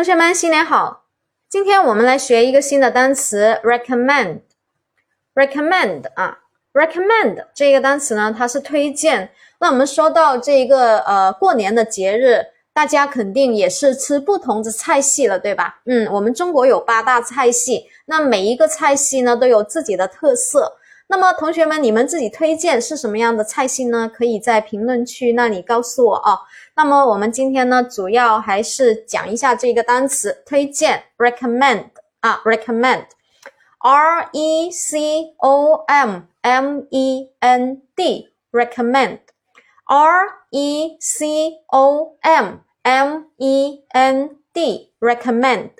[0.00, 1.04] 同学们，新年好！
[1.50, 4.40] 今天我们来学一个新的单词，recommend。
[5.34, 6.38] recommend 啊
[6.72, 9.30] ，recommend 这个单词呢，它是推荐。
[9.60, 12.42] 那我们说到这个呃过年的节日，
[12.72, 15.82] 大家肯定也是吃不同的菜系了，对吧？
[15.84, 20.78] 嗯，我们中国有八大菜系，那每一个菜系呢都有自己的特色。
[21.10, 24.08] 那么同学们，你们自己推荐是什么样的菜系呢？
[24.08, 26.38] 可以在评论区那里告诉我哦。
[26.76, 31.86] 那么我们今天呢，主要还是讲一下这个单词推荐，recommend
[32.20, 39.18] 啊，recommend，r e c o m m e n d，recommend，r
[40.50, 45.70] e c o m m e n d，recommend。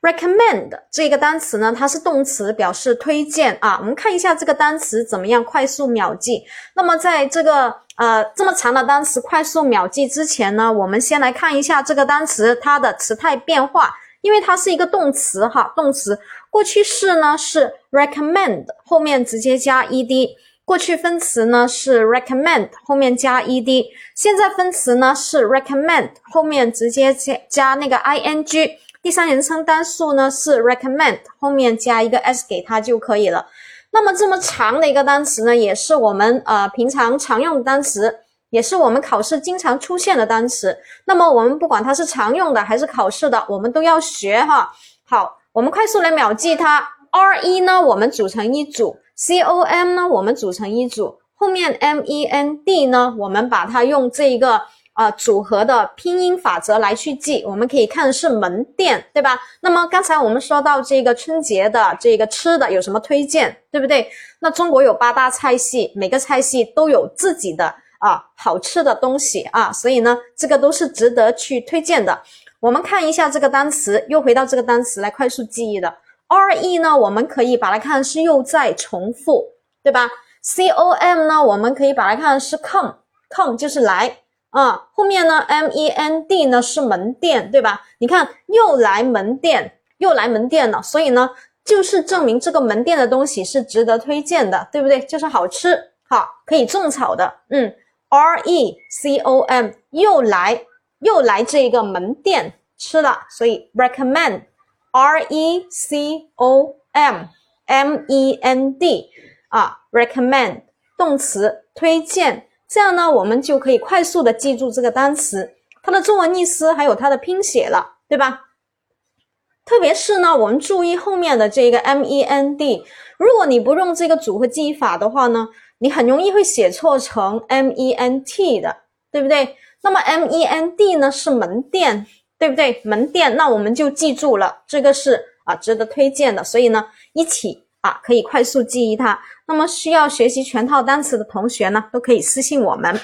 [0.00, 3.78] Recommend 这个单词呢，它是动词，表示推荐啊。
[3.80, 6.44] 我们看一下这个单词怎么样快速秒记。
[6.74, 16.18] 那么在这个呃这么长的单词快速秒记之前呢，我们先来看一下这个单词它的词态变化，因为它是一个动词哈，动词
[16.48, 20.28] 过去式呢是 recommend 后面直接加 ed，
[20.64, 28.76] 过去分词呢是 recommend 后面加 ed，现在分词呢是 recommend 后面直接加加那个 ing。
[29.08, 33.46] 第三人称单数呢是 recommend，后面加一个 s 给它就可以了。
[33.90, 38.14] 那么这么长的一个单词呢，也是我们呃平常常用的单词，
[38.50, 40.76] 也是我们考试经常出现的单词。
[41.06, 44.70] 那么我们不管它是常用的还是考试的，我们都要学哈。
[45.06, 46.86] 好，我们快速来秒记它。
[47.10, 54.60] r e 呢，我们组成一组；c o m 呢，我们组成一组；后面 m e n d 呢，我们把它用这一个。
[54.98, 59.40] 啊，组合的拼音法则来去记，我们可以看是门店，对吧？
[59.60, 64.10] 那么刚才我们说到这个春节的这个吃的有什么推荐，对不对？
[64.40, 72.20] 那中国有八大菜系，每个菜系都有自己的啊好吃的东西啊，所以呢，这个都是值得去推荐的。
[72.58, 75.94] 我们看一下这个单词，又回到这个单词来快速记忆的。
[76.26, 79.44] R E 呢，我们可以把它看是又在重复，
[79.84, 80.08] 对吧
[80.42, 84.18] ？C O M 呢，我们可以把它看是 come，come 就是来。
[84.50, 87.82] 啊，后面呢？M E N D 呢是门店，对吧？
[87.98, 91.30] 你看又来门店，又来门店了，所以呢，
[91.64, 95.00] 就是证明这个门店的东西是值得推荐的，对不对？
[95.00, 97.30] 就是好吃，好可以种草的。
[97.50, 97.74] 嗯
[98.08, 100.64] ，R E C O M 又来
[101.00, 107.24] 又来这一个门店吃了，所以 recommend，R E C O M
[107.66, 109.10] M E N D
[109.48, 110.62] 啊，recommend
[110.96, 112.47] 动词推荐。
[112.68, 118.42] 这样呢，我们就可以快速的记住这个单词，它的中文意思还有它的拼写了，对吧？
[119.64, 122.84] 特别是呢，我们注意后面的这个 M E N D，
[123.18, 128.76] 如果你不用这个组合记忆法的话呢，你很容易会写错成 M E N T 的，
[129.10, 129.56] 对不对？
[129.82, 132.06] 那么 M E N D 呢是门店，
[132.38, 132.82] 对不对？
[132.84, 137.67] 门店，那我们就记住了，这个是啊值得推荐的，所以呢，一起。
[138.02, 139.18] 可以快速记忆它。
[139.46, 142.98] 那么需要学习全套单词的同学呢，都可以私信我们。